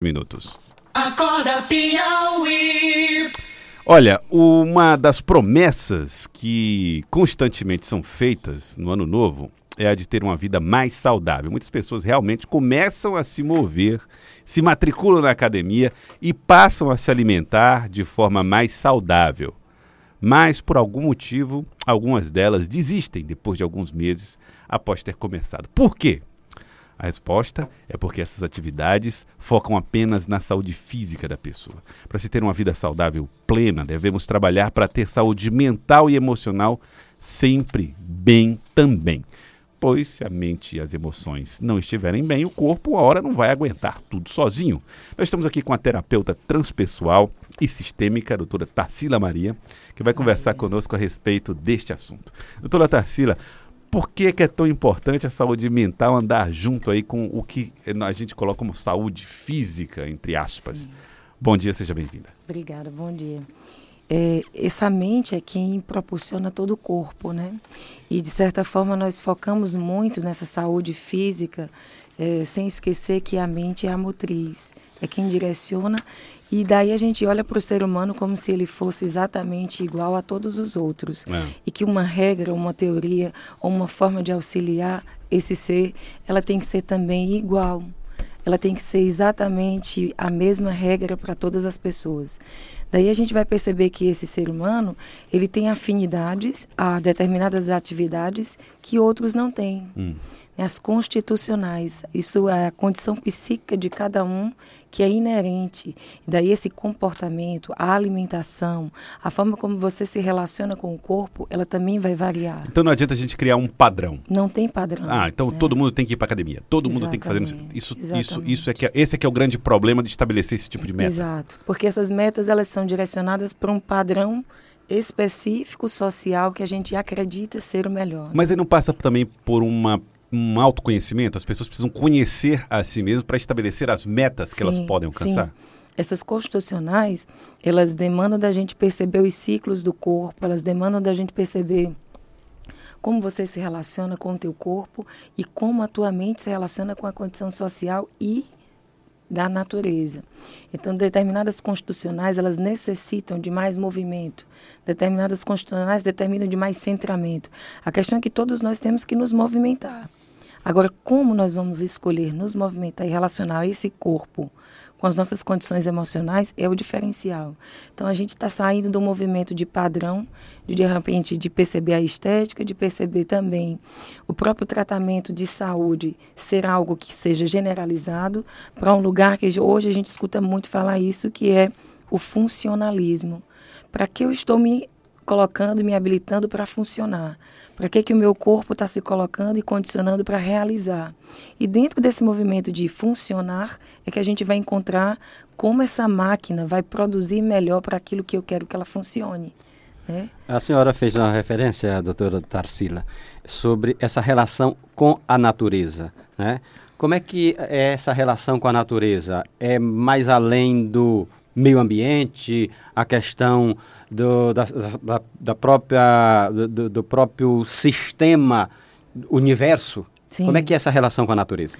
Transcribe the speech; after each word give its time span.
minutos. 0.00 0.56
Acorda 0.94 1.60
Piauí. 1.62 3.32
Olha, 3.84 4.20
uma 4.30 4.94
das 4.94 5.20
promessas 5.20 6.28
que 6.32 7.02
constantemente 7.10 7.84
são 7.84 8.00
feitas 8.00 8.76
no 8.76 8.90
ano 8.90 9.04
novo 9.04 9.50
é 9.76 9.88
a 9.88 9.96
de 9.96 10.06
ter 10.06 10.22
uma 10.22 10.36
vida 10.36 10.60
mais 10.60 10.92
saudável. 10.92 11.50
Muitas 11.50 11.70
pessoas 11.70 12.04
realmente 12.04 12.46
começam 12.46 13.16
a 13.16 13.24
se 13.24 13.42
mover, 13.42 14.00
se 14.44 14.62
matriculam 14.62 15.22
na 15.22 15.30
academia 15.30 15.92
e 16.22 16.32
passam 16.32 16.90
a 16.90 16.96
se 16.96 17.10
alimentar 17.10 17.88
de 17.88 18.04
forma 18.04 18.44
mais 18.44 18.70
saudável. 18.70 19.52
Mas, 20.20 20.60
por 20.60 20.76
algum 20.76 21.02
motivo, 21.02 21.66
algumas 21.84 22.30
delas 22.30 22.68
desistem 22.68 23.24
depois 23.24 23.56
de 23.56 23.64
alguns 23.64 23.92
meses 23.92 24.38
após 24.68 25.02
ter 25.02 25.14
começado. 25.16 25.68
Por 25.70 25.96
quê? 25.96 26.22
A 26.98 27.06
resposta 27.06 27.70
é 27.88 27.96
porque 27.96 28.20
essas 28.20 28.42
atividades 28.42 29.24
focam 29.38 29.76
apenas 29.76 30.26
na 30.26 30.40
saúde 30.40 30.72
física 30.72 31.28
da 31.28 31.36
pessoa. 31.36 31.76
Para 32.08 32.18
se 32.18 32.28
ter 32.28 32.42
uma 32.42 32.52
vida 32.52 32.74
saudável 32.74 33.28
plena, 33.46 33.84
devemos 33.84 34.26
trabalhar 34.26 34.72
para 34.72 34.88
ter 34.88 35.08
saúde 35.08 35.50
mental 35.50 36.10
e 36.10 36.16
emocional 36.16 36.80
sempre 37.18 37.94
bem 38.00 38.58
também. 38.74 39.24
Pois 39.80 40.08
se 40.08 40.24
a 40.24 40.28
mente 40.28 40.76
e 40.76 40.80
as 40.80 40.92
emoções 40.92 41.60
não 41.60 41.78
estiverem 41.78 42.24
bem, 42.24 42.44
o 42.44 42.50
corpo, 42.50 42.96
a 42.96 43.00
hora, 43.00 43.22
não 43.22 43.32
vai 43.32 43.48
aguentar 43.48 44.00
tudo 44.00 44.28
sozinho. 44.28 44.82
Nós 45.16 45.28
estamos 45.28 45.46
aqui 45.46 45.62
com 45.62 45.72
a 45.72 45.78
terapeuta 45.78 46.34
transpessoal 46.34 47.30
e 47.60 47.68
sistêmica, 47.68 48.34
a 48.34 48.36
doutora 48.36 48.66
Tarsila 48.66 49.20
Maria, 49.20 49.56
que 49.94 50.02
vai 50.02 50.12
conversar 50.12 50.54
conosco 50.54 50.96
a 50.96 50.98
respeito 50.98 51.54
deste 51.54 51.92
assunto. 51.92 52.32
Doutora 52.60 52.88
Tarsila, 52.88 53.38
por 53.90 54.10
que, 54.10 54.32
que, 54.32 54.42
é 54.42 54.48
tão 54.48 54.66
importante 54.66 55.26
a 55.26 55.30
saúde 55.30 55.68
mental 55.70 56.16
andar 56.16 56.52
junto 56.52 56.90
aí 56.90 57.02
com 57.02 57.26
o 57.26 57.42
que 57.42 57.72
a 58.00 58.12
gente 58.12 58.34
coloca 58.34 58.58
como 58.58 58.74
saúde 58.74 59.26
física, 59.26 60.08
entre 60.08 60.36
aspas? 60.36 60.78
Sim. 60.78 60.90
Bom 61.40 61.56
dia, 61.56 61.72
seja 61.72 61.94
bem-vinda. 61.94 62.28
Obrigada, 62.44 62.90
bom 62.90 63.12
dia. 63.12 63.42
É, 64.10 64.42
essa 64.54 64.88
mente 64.88 65.34
é 65.34 65.40
quem 65.40 65.80
proporciona 65.80 66.50
todo 66.50 66.72
o 66.72 66.76
corpo, 66.76 67.32
né? 67.32 67.54
E 68.10 68.20
de 68.20 68.30
certa 68.30 68.64
forma 68.64 68.96
nós 68.96 69.20
focamos 69.20 69.74
muito 69.74 70.22
nessa 70.22 70.46
saúde 70.46 70.94
física, 70.94 71.70
é, 72.18 72.44
sem 72.44 72.66
esquecer 72.66 73.20
que 73.20 73.38
a 73.38 73.46
mente 73.46 73.86
é 73.86 73.92
a 73.92 73.98
motriz, 73.98 74.74
é 75.00 75.06
quem 75.06 75.28
direciona 75.28 75.98
e 76.50 76.64
daí 76.64 76.92
a 76.92 76.96
gente 76.96 77.26
olha 77.26 77.44
para 77.44 77.58
o 77.58 77.60
ser 77.60 77.82
humano 77.82 78.14
como 78.14 78.36
se 78.36 78.50
ele 78.50 78.64
fosse 78.66 79.04
exatamente 79.04 79.84
igual 79.84 80.16
a 80.16 80.22
todos 80.22 80.58
os 80.58 80.76
outros. 80.76 81.26
É. 81.26 81.46
E 81.66 81.70
que 81.70 81.84
uma 81.84 82.02
regra, 82.02 82.54
uma 82.54 82.72
teoria 82.72 83.32
ou 83.60 83.70
uma 83.70 83.86
forma 83.86 84.22
de 84.22 84.32
auxiliar 84.32 85.04
esse 85.30 85.54
ser, 85.54 85.92
ela 86.26 86.40
tem 86.40 86.58
que 86.58 86.66
ser 86.66 86.82
também 86.82 87.36
igual. 87.36 87.84
Ela 88.46 88.56
tem 88.56 88.74
que 88.74 88.82
ser 88.82 89.00
exatamente 89.00 90.14
a 90.16 90.30
mesma 90.30 90.70
regra 90.70 91.18
para 91.18 91.34
todas 91.34 91.66
as 91.66 91.76
pessoas. 91.76 92.40
Daí 92.90 93.10
a 93.10 93.14
gente 93.14 93.34
vai 93.34 93.44
perceber 93.44 93.90
que 93.90 94.06
esse 94.06 94.26
ser 94.26 94.48
humano, 94.48 94.96
ele 95.30 95.46
tem 95.46 95.68
afinidades 95.68 96.66
a 96.76 96.98
determinadas 96.98 97.68
atividades 97.68 98.58
que 98.80 98.98
outros 98.98 99.34
não 99.34 99.50
têm. 99.50 99.86
Hum. 99.94 100.14
As 100.58 100.80
constitucionais, 100.80 102.04
isso 102.12 102.48
é 102.48 102.66
a 102.66 102.70
condição 102.72 103.14
psíquica 103.14 103.76
de 103.76 103.88
cada 103.88 104.24
um 104.24 104.52
que 104.90 105.02
é 105.02 105.08
inerente. 105.08 105.94
Daí 106.26 106.50
esse 106.50 106.68
comportamento, 106.68 107.72
a 107.78 107.94
alimentação, 107.94 108.90
a 109.22 109.30
forma 109.30 109.56
como 109.56 109.76
você 109.76 110.04
se 110.04 110.18
relaciona 110.18 110.74
com 110.74 110.94
o 110.94 110.98
corpo, 110.98 111.46
ela 111.48 111.64
também 111.64 111.98
vai 111.98 112.14
variar. 112.14 112.66
Então 112.68 112.82
não 112.82 112.90
adianta 112.90 113.14
a 113.14 113.16
gente 113.16 113.36
criar 113.36 113.56
um 113.56 113.68
padrão. 113.68 114.18
Não 114.28 114.48
tem 114.48 114.68
padrão. 114.68 115.06
Ah, 115.08 115.28
então 115.28 115.50
né? 115.50 115.56
todo 115.58 115.76
mundo 115.76 115.92
tem 115.92 116.04
que 116.04 116.14
ir 116.14 116.16
para 116.16 116.26
academia. 116.26 116.60
Todo 116.68 116.90
mundo 116.90 117.08
tem 117.08 117.20
que 117.20 117.26
fazer 117.26 117.42
isso. 117.72 117.96
Isso, 117.98 118.42
isso 118.44 118.70
é 118.70 118.74
que 118.74 118.86
é, 118.86 118.90
esse 118.94 119.14
é 119.14 119.18
que 119.18 119.26
é 119.26 119.28
o 119.28 119.32
grande 119.32 119.58
problema 119.58 120.02
de 120.02 120.08
estabelecer 120.08 120.58
esse 120.58 120.68
tipo 120.68 120.86
de 120.86 120.92
meta. 120.92 121.12
Exato, 121.12 121.60
porque 121.64 121.86
essas 121.86 122.10
metas 122.10 122.48
elas 122.48 122.66
são 122.68 122.84
direcionadas 122.84 123.52
para 123.52 123.70
um 123.70 123.78
padrão 123.78 124.44
específico 124.88 125.88
social 125.88 126.50
que 126.50 126.62
a 126.62 126.66
gente 126.66 126.96
acredita 126.96 127.60
ser 127.60 127.86
o 127.86 127.90
melhor. 127.90 128.30
Mas 128.32 128.50
ele 128.50 128.56
não 128.56 128.64
passa 128.64 128.92
também 128.92 129.26
por 129.44 129.62
uma 129.62 130.00
um 130.32 130.60
autoconhecimento? 130.60 131.38
As 131.38 131.44
pessoas 131.44 131.68
precisam 131.68 131.90
conhecer 131.90 132.64
a 132.68 132.82
si 132.84 133.02
mesmas 133.02 133.24
para 133.24 133.36
estabelecer 133.36 133.90
as 133.90 134.04
metas 134.04 134.52
que 134.52 134.58
sim, 134.58 134.64
elas 134.64 134.78
podem 134.80 135.06
alcançar? 135.06 135.46
Sim. 135.46 135.52
Essas 135.96 136.22
constitucionais, 136.22 137.26
elas 137.62 137.94
demandam 137.94 138.38
da 138.38 138.52
gente 138.52 138.76
perceber 138.76 139.20
os 139.20 139.34
ciclos 139.34 139.82
do 139.82 139.92
corpo, 139.92 140.44
elas 140.44 140.62
demandam 140.62 141.02
da 141.02 141.12
gente 141.12 141.32
perceber 141.32 141.90
como 143.00 143.20
você 143.20 143.46
se 143.46 143.58
relaciona 143.58 144.16
com 144.16 144.34
o 144.34 144.38
teu 144.38 144.52
corpo 144.52 145.06
e 145.36 145.44
como 145.44 145.82
a 145.82 145.88
tua 145.88 146.12
mente 146.12 146.40
se 146.40 146.50
relaciona 146.50 146.94
com 146.94 147.06
a 147.06 147.12
condição 147.12 147.50
social 147.50 148.08
e 148.20 148.44
da 149.30 149.48
natureza. 149.48 150.22
Então, 150.72 150.96
determinadas 150.96 151.60
constitucionais, 151.60 152.38
elas 152.38 152.56
necessitam 152.56 153.38
de 153.38 153.50
mais 153.50 153.76
movimento. 153.76 154.46
Determinadas 154.86 155.44
constitucionais 155.44 156.02
determinam 156.02 156.48
de 156.48 156.56
mais 156.56 156.76
centramento. 156.78 157.50
A 157.84 157.92
questão 157.92 158.18
é 158.18 158.20
que 158.20 158.30
todos 158.30 158.62
nós 158.62 158.78
temos 158.78 159.04
que 159.04 159.14
nos 159.14 159.32
movimentar. 159.32 160.08
Agora, 160.68 160.90
como 161.02 161.32
nós 161.32 161.54
vamos 161.54 161.80
escolher 161.80 162.30
nos 162.30 162.54
movimentar 162.54 163.06
e 163.06 163.10
relacionar 163.10 163.66
esse 163.66 163.88
corpo 163.88 164.52
com 164.98 165.06
as 165.06 165.16
nossas 165.16 165.42
condições 165.42 165.86
emocionais 165.86 166.52
é 166.58 166.68
o 166.68 166.74
diferencial. 166.74 167.56
Então 167.94 168.06
a 168.06 168.12
gente 168.12 168.30
está 168.36 168.50
saindo 168.50 168.90
do 168.90 169.00
movimento 169.00 169.54
de 169.54 169.64
padrão, 169.64 170.28
de 170.66 170.74
de 170.74 170.84
repente 170.84 171.38
de 171.38 171.48
perceber 171.48 171.94
a 171.94 172.02
estética, 172.02 172.62
de 172.66 172.74
perceber 172.74 173.24
também 173.24 173.80
o 174.26 174.34
próprio 174.34 174.66
tratamento 174.66 175.32
de 175.32 175.46
saúde 175.46 176.14
ser 176.36 176.66
algo 176.66 176.98
que 176.98 177.14
seja 177.14 177.46
generalizado 177.46 178.44
para 178.74 178.94
um 178.94 179.00
lugar 179.00 179.38
que 179.38 179.58
hoje 179.58 179.88
a 179.88 179.94
gente 179.94 180.08
escuta 180.08 180.38
muito 180.38 180.68
falar 180.68 180.98
isso, 180.98 181.30
que 181.30 181.50
é 181.50 181.72
o 182.10 182.18
funcionalismo. 182.18 183.42
Para 183.90 184.06
que 184.06 184.22
eu 184.22 184.30
estou 184.30 184.58
me 184.58 184.86
colocando, 185.28 185.84
me 185.84 185.94
habilitando 185.94 186.48
para 186.48 186.64
funcionar? 186.64 187.38
Para 187.76 187.86
que, 187.86 188.02
que 188.02 188.14
o 188.14 188.16
meu 188.16 188.34
corpo 188.34 188.72
está 188.72 188.86
se 188.86 189.02
colocando 189.02 189.58
e 189.58 189.62
condicionando 189.62 190.24
para 190.24 190.38
realizar? 190.38 191.14
E 191.60 191.66
dentro 191.66 192.00
desse 192.00 192.24
movimento 192.24 192.72
de 192.72 192.88
funcionar 192.88 193.78
é 194.06 194.10
que 194.10 194.18
a 194.18 194.22
gente 194.22 194.42
vai 194.42 194.56
encontrar 194.56 195.18
como 195.54 195.82
essa 195.82 196.08
máquina 196.08 196.66
vai 196.66 196.82
produzir 196.82 197.42
melhor 197.42 197.82
para 197.82 197.98
aquilo 197.98 198.24
que 198.24 198.38
eu 198.38 198.42
quero 198.42 198.64
que 198.64 198.74
ela 198.74 198.86
funcione. 198.86 199.54
Né? 200.08 200.30
A 200.48 200.58
senhora 200.58 200.94
fez 200.94 201.14
uma 201.14 201.30
referência, 201.30 202.00
doutora 202.00 202.40
Tarsila, 202.40 203.04
sobre 203.44 203.96
essa 204.00 204.22
relação 204.22 204.74
com 204.96 205.20
a 205.28 205.36
natureza. 205.36 206.10
Né? 206.38 206.62
Como 206.96 207.12
é 207.12 207.20
que 207.20 207.54
é 207.58 207.92
essa 207.92 208.14
relação 208.14 208.58
com 208.58 208.66
a 208.66 208.72
natureza? 208.72 209.44
É 209.60 209.78
mais 209.78 210.26
além 210.28 210.86
do 210.86 211.28
meio 211.58 211.78
ambiente, 211.78 212.70
a 212.94 213.04
questão 213.04 213.76
do, 214.10 214.52
da, 214.54 214.64
da, 215.02 215.20
da 215.38 215.54
própria, 215.54 216.50
do, 216.50 216.88
do, 216.88 217.02
próprio 217.02 217.64
sistema, 217.64 218.70
universo. 219.28 220.06
Sim. 220.30 220.46
Como 220.46 220.58
é 220.58 220.62
que 220.62 220.72
é 220.72 220.76
essa 220.76 220.90
relação 220.90 221.26
com 221.26 221.32
a 221.32 221.36
natureza? 221.36 221.76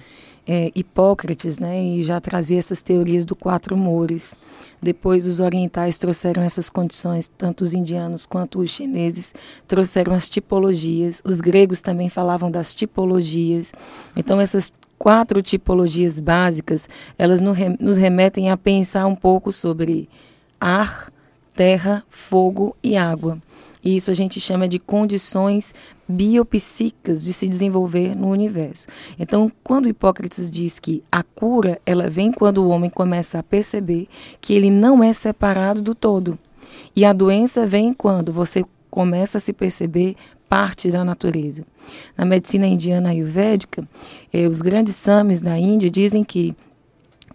É, 0.47 0.71
Hipócrates, 0.73 1.59
né, 1.59 1.81
e 1.81 2.03
já 2.03 2.19
trazia 2.19 2.57
essas 2.57 2.81
teorias 2.81 3.23
do 3.23 3.35
quatro 3.35 3.75
humores. 3.75 4.33
Depois 4.81 5.27
os 5.27 5.39
orientais 5.39 5.99
trouxeram 5.99 6.41
essas 6.41 6.69
condições, 6.69 7.29
tanto 7.37 7.63
os 7.63 7.73
indianos 7.73 8.25
quanto 8.25 8.59
os 8.59 8.71
chineses 8.71 9.33
trouxeram 9.67 10.13
as 10.13 10.29
tipologias. 10.29 11.21
Os 11.23 11.41
gregos 11.41 11.81
também 11.81 12.09
falavam 12.09 12.49
das 12.49 12.73
tipologias. 12.73 13.71
Então 14.15 14.39
essas 14.39 14.73
quatro 14.99 15.41
tipologias 15.41 16.19
básicas, 16.19 16.89
elas 17.17 17.39
nos 17.41 17.97
remetem 17.97 18.51
a 18.51 18.57
pensar 18.57 19.07
um 19.07 19.15
pouco 19.15 19.51
sobre 19.51 20.09
ar, 20.59 21.11
terra, 21.55 22.03
fogo 22.09 22.75
e 22.83 22.97
água. 22.97 23.39
E 23.81 23.95
isso 23.95 24.11
a 24.11 24.13
gente 24.13 24.41
chama 24.41 24.67
de 24.67 24.77
condições 24.77 25.73
biopsíquicas 26.05 27.23
de 27.23 27.31
se 27.31 27.47
desenvolver 27.47 28.13
no 28.13 28.27
universo. 28.27 28.87
Então, 29.17 29.49
quando 29.63 29.87
Hipócrates 29.87 30.51
diz 30.51 30.79
que 30.79 31.01
a 31.09 31.23
cura, 31.23 31.79
ela 31.85 32.09
vem 32.09 32.29
quando 32.29 32.57
o 32.57 32.67
homem 32.67 32.89
começa 32.89 33.39
a 33.39 33.43
perceber 33.43 34.07
que 34.41 34.53
ele 34.53 34.69
não 34.69 35.01
é 35.01 35.13
separado 35.13 35.81
do 35.81 35.95
todo. 35.95 36.37
E 36.93 37.05
a 37.05 37.13
doença 37.13 37.65
vem 37.65 37.93
quando 37.93 38.33
você 38.33 38.65
começa 38.89 39.37
a 39.37 39.41
se 39.41 39.53
perceber 39.53 40.15
parte 40.49 40.89
da 40.89 41.05
natureza. 41.05 41.63
Na 42.17 42.25
medicina 42.25 42.65
indiana 42.65 43.09
ayurvédica, 43.09 43.87
eh, 44.33 44.47
os 44.47 44.61
grandes 44.61 44.95
samis 44.95 45.41
da 45.41 45.57
Índia 45.57 45.89
dizem 45.89 46.23
que 46.23 46.55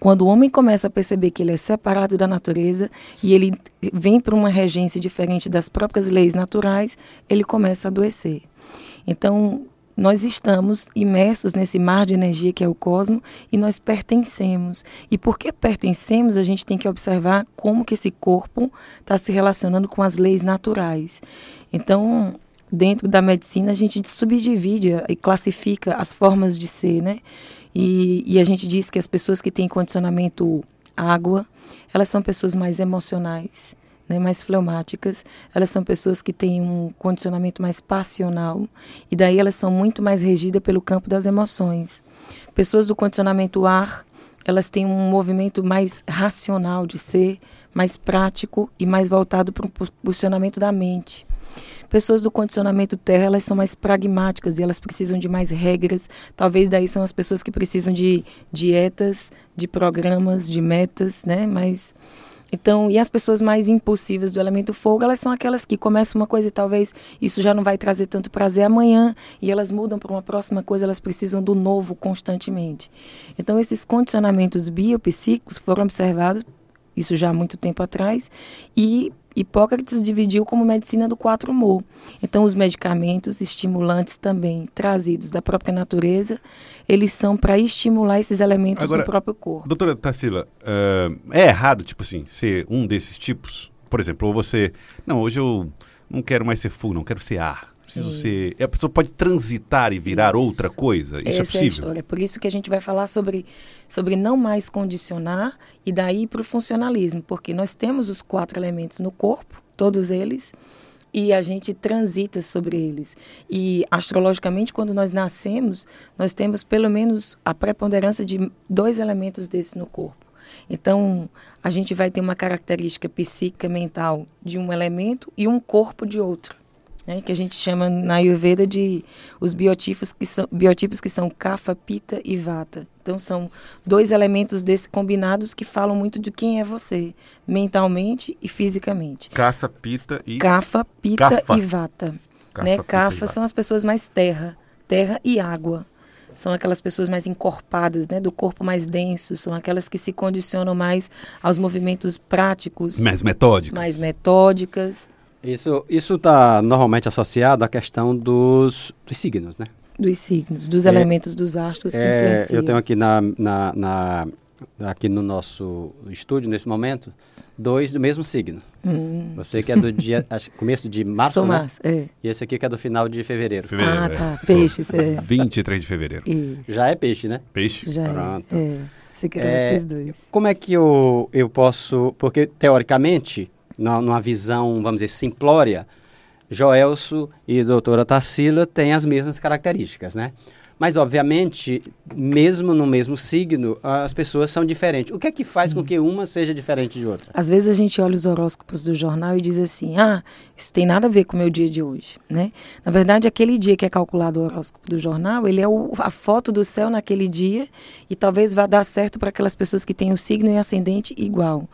quando 0.00 0.22
o 0.22 0.26
homem 0.26 0.50
começa 0.50 0.88
a 0.88 0.90
perceber 0.90 1.30
que 1.30 1.42
ele 1.42 1.52
é 1.52 1.56
separado 1.56 2.18
da 2.18 2.26
natureza 2.26 2.90
e 3.22 3.32
ele 3.32 3.54
vem 3.92 4.20
para 4.20 4.34
uma 4.34 4.50
regência 4.50 5.00
diferente 5.00 5.48
das 5.48 5.68
próprias 5.68 6.10
leis 6.10 6.34
naturais, 6.34 6.98
ele 7.28 7.44
começa 7.44 7.88
a 7.88 7.90
adoecer. 7.90 8.42
Então, 9.06 9.66
nós 9.96 10.24
estamos 10.24 10.88
imersos 10.94 11.54
nesse 11.54 11.78
mar 11.78 12.04
de 12.04 12.14
energia 12.14 12.52
que 12.52 12.64
é 12.64 12.68
o 12.68 12.74
cosmos 12.74 13.22
e 13.50 13.56
nós 13.56 13.78
pertencemos. 13.78 14.84
E 15.10 15.16
porque 15.16 15.52
pertencemos, 15.52 16.36
a 16.36 16.42
gente 16.42 16.66
tem 16.66 16.76
que 16.76 16.88
observar 16.88 17.46
como 17.54 17.84
que 17.84 17.94
esse 17.94 18.10
corpo 18.10 18.72
está 19.00 19.16
se 19.16 19.30
relacionando 19.30 19.88
com 19.88 20.02
as 20.02 20.18
leis 20.18 20.42
naturais. 20.42 21.22
Então, 21.72 22.34
dentro 22.74 23.08
da 23.08 23.22
medicina, 23.22 23.70
a 23.70 23.74
gente 23.74 24.06
subdivide 24.08 24.92
e 25.08 25.16
classifica 25.16 25.94
as 25.94 26.12
formas 26.12 26.58
de 26.58 26.66
ser, 26.66 27.00
né? 27.00 27.20
E, 27.74 28.22
e, 28.26 28.38
a 28.38 28.44
gente 28.44 28.68
diz 28.68 28.88
que 28.88 28.98
as 28.98 29.06
pessoas 29.06 29.42
que 29.42 29.50
têm 29.50 29.66
condicionamento 29.66 30.62
água, 30.96 31.44
elas 31.92 32.08
são 32.08 32.22
pessoas 32.22 32.54
mais 32.54 32.78
emocionais, 32.78 33.74
né, 34.08 34.18
mais 34.18 34.44
fleumáticas, 34.44 35.24
elas 35.52 35.70
são 35.70 35.82
pessoas 35.82 36.22
que 36.22 36.32
têm 36.32 36.60
um 36.62 36.92
condicionamento 36.96 37.60
mais 37.60 37.80
passional 37.80 38.68
e 39.10 39.16
daí 39.16 39.40
elas 39.40 39.56
são 39.56 39.72
muito 39.72 40.00
mais 40.00 40.22
regidas 40.22 40.62
pelo 40.62 40.80
campo 40.80 41.08
das 41.08 41.26
emoções. 41.26 42.00
Pessoas 42.54 42.86
do 42.86 42.94
condicionamento 42.94 43.66
ar, 43.66 44.06
elas 44.44 44.70
têm 44.70 44.86
um 44.86 45.10
movimento 45.10 45.64
mais 45.64 46.04
racional 46.08 46.86
de 46.86 46.98
ser, 46.98 47.40
mais 47.72 47.96
prático 47.96 48.70
e 48.78 48.86
mais 48.86 49.08
voltado 49.08 49.52
para 49.52 49.66
o 49.66 49.90
posicionamento 50.02 50.60
da 50.60 50.70
mente. 50.70 51.26
Pessoas 51.88 52.22
do 52.22 52.30
condicionamento 52.30 52.96
terra, 52.96 53.24
elas 53.24 53.44
são 53.44 53.56
mais 53.56 53.74
pragmáticas 53.74 54.58
e 54.58 54.62
elas 54.62 54.80
precisam 54.80 55.18
de 55.18 55.28
mais 55.28 55.50
regras. 55.50 56.08
Talvez 56.36 56.68
daí 56.68 56.88
são 56.88 57.02
as 57.02 57.12
pessoas 57.12 57.42
que 57.42 57.50
precisam 57.50 57.92
de 57.92 58.24
dietas, 58.52 59.30
de 59.56 59.68
programas, 59.68 60.50
de 60.50 60.60
metas, 60.60 61.24
né? 61.24 61.46
Mas 61.46 61.94
então, 62.54 62.88
e 62.88 63.00
as 63.00 63.08
pessoas 63.08 63.42
mais 63.42 63.68
impulsivas 63.68 64.32
do 64.32 64.38
elemento 64.38 64.72
fogo, 64.72 65.02
elas 65.02 65.18
são 65.18 65.32
aquelas 65.32 65.64
que 65.64 65.76
começam 65.76 66.20
uma 66.20 66.26
coisa 66.26 66.46
e 66.46 66.50
talvez 66.52 66.94
isso 67.20 67.42
já 67.42 67.52
não 67.52 67.64
vai 67.64 67.76
trazer 67.76 68.06
tanto 68.06 68.30
prazer 68.30 68.62
amanhã 68.62 69.12
e 69.42 69.50
elas 69.50 69.72
mudam 69.72 69.98
para 69.98 70.12
uma 70.12 70.22
próxima 70.22 70.62
coisa, 70.62 70.84
elas 70.84 71.00
precisam 71.00 71.42
do 71.42 71.52
novo 71.52 71.96
constantemente. 71.96 72.88
Então, 73.36 73.58
esses 73.58 73.84
condicionamentos 73.84 74.68
biopsíquicos 74.68 75.58
foram 75.58 75.82
observados 75.82 76.44
isso 76.96 77.16
já 77.16 77.30
há 77.30 77.32
muito 77.32 77.56
tempo 77.56 77.82
atrás, 77.82 78.30
e 78.76 79.12
Hipócrates 79.36 80.02
dividiu 80.02 80.44
como 80.44 80.64
medicina 80.64 81.08
do 81.08 81.16
4 81.16 81.52
mo. 81.52 81.82
Então, 82.22 82.44
os 82.44 82.54
medicamentos 82.54 83.40
estimulantes 83.40 84.16
também 84.16 84.68
trazidos 84.74 85.30
da 85.30 85.42
própria 85.42 85.74
natureza, 85.74 86.40
eles 86.88 87.12
são 87.12 87.36
para 87.36 87.58
estimular 87.58 88.20
esses 88.20 88.40
elementos 88.40 88.84
Agora, 88.84 89.00
no 89.00 89.06
próprio 89.06 89.34
corpo. 89.34 89.68
Doutora 89.68 89.96
Tarsila, 89.96 90.46
uh, 90.62 91.18
é 91.32 91.48
errado, 91.48 91.82
tipo 91.82 92.02
assim, 92.02 92.24
ser 92.26 92.64
um 92.70 92.86
desses 92.86 93.18
tipos? 93.18 93.72
Por 93.90 93.98
exemplo, 93.98 94.28
ou 94.28 94.34
você, 94.34 94.72
não, 95.06 95.20
hoje 95.20 95.40
eu 95.40 95.68
não 96.08 96.22
quero 96.22 96.44
mais 96.44 96.60
ser 96.60 96.70
fogo, 96.70 96.94
não 96.94 97.04
quero 97.04 97.20
ser 97.20 97.38
ar 97.38 97.73
preciso 97.84 98.12
Sim. 98.12 98.20
ser. 98.20 98.62
A 98.62 98.68
pessoa 98.68 98.90
pode 98.90 99.12
transitar 99.12 99.92
e 99.92 99.98
virar 99.98 100.30
isso. 100.30 100.38
outra 100.38 100.70
coisa? 100.70 101.18
Isso 101.18 101.28
é 101.28 101.30
Essa 101.30 101.40
é 101.40 101.44
possível? 101.44 101.60
É 101.60 101.64
a 101.64 101.68
história. 101.68 102.02
Por 102.02 102.18
isso 102.18 102.40
que 102.40 102.46
a 102.46 102.50
gente 102.50 102.70
vai 102.70 102.80
falar 102.80 103.06
sobre, 103.06 103.44
sobre 103.88 104.16
não 104.16 104.36
mais 104.36 104.68
condicionar 104.68 105.56
e 105.84 105.92
daí 105.92 106.26
para 106.26 106.40
o 106.40 106.44
funcionalismo, 106.44 107.22
porque 107.22 107.54
nós 107.54 107.74
temos 107.74 108.08
os 108.08 108.22
quatro 108.22 108.58
elementos 108.58 108.98
no 108.98 109.10
corpo, 109.10 109.62
todos 109.76 110.10
eles, 110.10 110.52
e 111.12 111.32
a 111.32 111.40
gente 111.42 111.72
transita 111.72 112.42
sobre 112.42 112.76
eles. 112.76 113.16
E 113.48 113.84
astrologicamente, 113.90 114.72
quando 114.72 114.92
nós 114.92 115.12
nascemos, 115.12 115.86
nós 116.18 116.34
temos 116.34 116.64
pelo 116.64 116.90
menos 116.90 117.36
a 117.44 117.54
preponderância 117.54 118.24
de 118.24 118.50
dois 118.68 118.98
elementos 118.98 119.46
desses 119.46 119.74
no 119.74 119.86
corpo. 119.86 120.24
Então, 120.68 121.28
a 121.62 121.70
gente 121.70 121.94
vai 121.94 122.10
ter 122.10 122.20
uma 122.20 122.34
característica 122.34 123.08
psíquica 123.08 123.68
mental 123.68 124.26
de 124.42 124.58
um 124.58 124.72
elemento 124.72 125.32
e 125.36 125.46
um 125.46 125.60
corpo 125.60 126.04
de 126.04 126.20
outro 126.20 126.63
né, 127.06 127.20
que 127.20 127.30
a 127.30 127.36
gente 127.36 127.54
chama 127.54 127.88
na 127.88 128.14
Ayurveda 128.14 128.66
de 128.66 129.04
os 129.40 129.54
biotipos 129.54 130.12
que 130.12 130.26
são, 130.26 130.48
biotipos 130.50 131.00
que 131.00 131.08
são 131.08 131.30
Kapha, 131.30 131.74
Pita 131.74 132.20
e 132.24 132.36
Vata. 132.36 132.86
Então 133.02 133.18
são 133.18 133.50
dois 133.84 134.10
elementos 134.10 134.62
desse 134.62 134.88
combinados 134.88 135.52
que 135.52 135.64
falam 135.64 135.94
muito 135.94 136.18
de 136.18 136.30
quem 136.30 136.60
é 136.60 136.64
você, 136.64 137.14
mentalmente 137.46 138.36
e 138.40 138.48
fisicamente. 138.48 139.28
Kapha, 139.30 139.68
Pita 139.68 140.22
e 140.26 140.38
Kapha, 140.38 140.86
Pita 141.02 141.44
e 141.56 141.60
Vata. 141.60 142.14
Kapha, 142.86 143.26
né? 143.26 143.32
São 143.32 143.42
as 143.42 143.52
pessoas 143.52 143.84
mais 143.84 144.08
terra, 144.08 144.56
terra 144.88 145.20
e 145.22 145.38
água. 145.38 145.84
São 146.34 146.52
aquelas 146.52 146.80
pessoas 146.80 147.08
mais 147.08 147.26
encorpadas, 147.26 148.08
né, 148.08 148.18
do 148.20 148.32
corpo 148.32 148.64
mais 148.64 148.88
denso, 148.88 149.36
são 149.36 149.54
aquelas 149.54 149.88
que 149.88 149.96
se 149.96 150.12
condicionam 150.12 150.74
mais 150.74 151.08
aos 151.40 151.58
movimentos 151.58 152.18
práticos, 152.18 152.98
mais 152.98 153.22
metódicas. 153.22 153.78
Mais 153.78 153.96
metódicas 153.96 155.08
isso 155.44 156.14
está 156.14 156.62
normalmente 156.62 157.08
associado 157.08 157.64
à 157.64 157.68
questão 157.68 158.16
dos, 158.16 158.92
dos 159.06 159.16
signos, 159.16 159.58
né? 159.58 159.66
Dos 159.98 160.18
signos, 160.18 160.66
dos 160.66 160.86
é, 160.86 160.88
elementos 160.88 161.34
dos 161.34 161.56
astros 161.56 161.94
que 161.94 162.00
é, 162.00 162.24
influenciam. 162.24 162.60
Eu 162.60 162.64
tenho 162.64 162.78
aqui, 162.78 162.96
na, 162.96 163.20
na, 163.38 163.72
na, 163.76 164.26
aqui 164.80 165.08
no 165.08 165.22
nosso 165.22 165.92
estúdio, 166.08 166.50
nesse 166.50 166.66
momento, 166.66 167.12
dois 167.56 167.92
do 167.92 168.00
mesmo 168.00 168.24
signo. 168.24 168.60
Hum. 168.84 169.32
Você 169.36 169.62
que 169.62 169.70
é 169.70 169.76
do 169.76 169.92
dia, 169.92 170.26
acho, 170.30 170.50
começo 170.52 170.88
de 170.88 171.04
março, 171.04 171.34
Sou 171.34 171.46
né? 171.46 171.58
Março, 171.58 171.80
é. 171.84 172.08
E 172.22 172.28
esse 172.28 172.42
aqui 172.42 172.58
que 172.58 172.66
é 172.66 172.68
do 172.68 172.76
final 172.76 173.08
de 173.08 173.22
fevereiro. 173.22 173.68
fevereiro 173.68 173.98
ah, 173.98 174.08
tá. 174.08 174.38
É. 174.42 174.46
Peixes, 174.46 174.92
é. 174.92 175.20
23 175.20 175.80
de 175.80 175.86
fevereiro. 175.86 176.24
Isso. 176.26 176.72
Já 176.72 176.88
é 176.88 176.94
peixe, 176.94 177.28
né? 177.28 177.40
Peixe. 177.52 177.90
Já 177.90 178.02
é, 178.02 178.12
Pronto. 178.12 178.46
é. 178.52 178.78
Você 179.12 179.28
quer 179.28 179.46
é, 179.46 179.68
vocês 179.70 179.84
dois. 179.84 180.26
Como 180.28 180.48
é 180.48 180.54
que 180.54 180.72
eu, 180.72 181.30
eu 181.32 181.48
posso... 181.48 182.12
Porque, 182.18 182.46
teoricamente, 182.46 183.48
numa 183.76 184.20
visão, 184.20 184.82
vamos 184.82 185.00
dizer, 185.00 185.08
simplória, 185.08 185.86
Joelso 186.50 187.28
e 187.48 187.64
doutora 187.64 188.04
Tarsila 188.04 188.66
têm 188.66 188.92
as 188.92 189.04
mesmas 189.04 189.38
características, 189.38 190.14
né? 190.14 190.32
Mas, 190.78 190.96
obviamente, 190.96 191.82
mesmo 192.14 192.74
no 192.74 192.84
mesmo 192.84 193.16
signo, 193.16 193.78
as 193.80 194.12
pessoas 194.12 194.50
são 194.50 194.64
diferentes. 194.64 195.14
O 195.14 195.18
que 195.18 195.28
é 195.28 195.32
que 195.32 195.44
faz 195.44 195.70
Sim. 195.70 195.76
com 195.76 195.84
que 195.84 195.98
uma 196.00 196.26
seja 196.26 196.52
diferente 196.52 196.98
de 196.98 197.06
outra? 197.06 197.30
Às 197.32 197.48
vezes 197.48 197.68
a 197.68 197.72
gente 197.72 198.00
olha 198.00 198.16
os 198.16 198.26
horóscopos 198.26 198.82
do 198.82 198.92
jornal 198.92 199.38
e 199.38 199.40
diz 199.40 199.56
assim: 199.56 199.96
ah, 199.96 200.22
isso 200.56 200.72
tem 200.72 200.84
nada 200.84 201.06
a 201.06 201.10
ver 201.10 201.24
com 201.24 201.36
o 201.36 201.38
meu 201.38 201.48
dia 201.48 201.70
de 201.70 201.80
hoje. 201.80 202.18
Né? 202.28 202.50
Na 202.84 202.90
verdade, 202.90 203.28
aquele 203.28 203.56
dia 203.56 203.76
que 203.76 203.86
é 203.86 203.88
calculado 203.90 204.40
o 204.40 204.44
horóscopo 204.44 204.90
do 204.90 204.98
jornal, 204.98 205.46
ele 205.46 205.60
é 205.60 205.68
o, 205.68 205.92
a 205.98 206.10
foto 206.10 206.50
do 206.50 206.64
céu 206.64 206.90
naquele 206.90 207.28
dia 207.28 207.68
e 208.10 208.16
talvez 208.16 208.52
vá 208.52 208.66
dar 208.66 208.82
certo 208.82 209.18
para 209.18 209.28
aquelas 209.28 209.54
pessoas 209.54 209.84
que 209.84 209.94
têm 209.94 210.12
o 210.12 210.16
signo 210.16 210.50
e 210.50 210.58
ascendente 210.58 211.14
igual. 211.16 211.68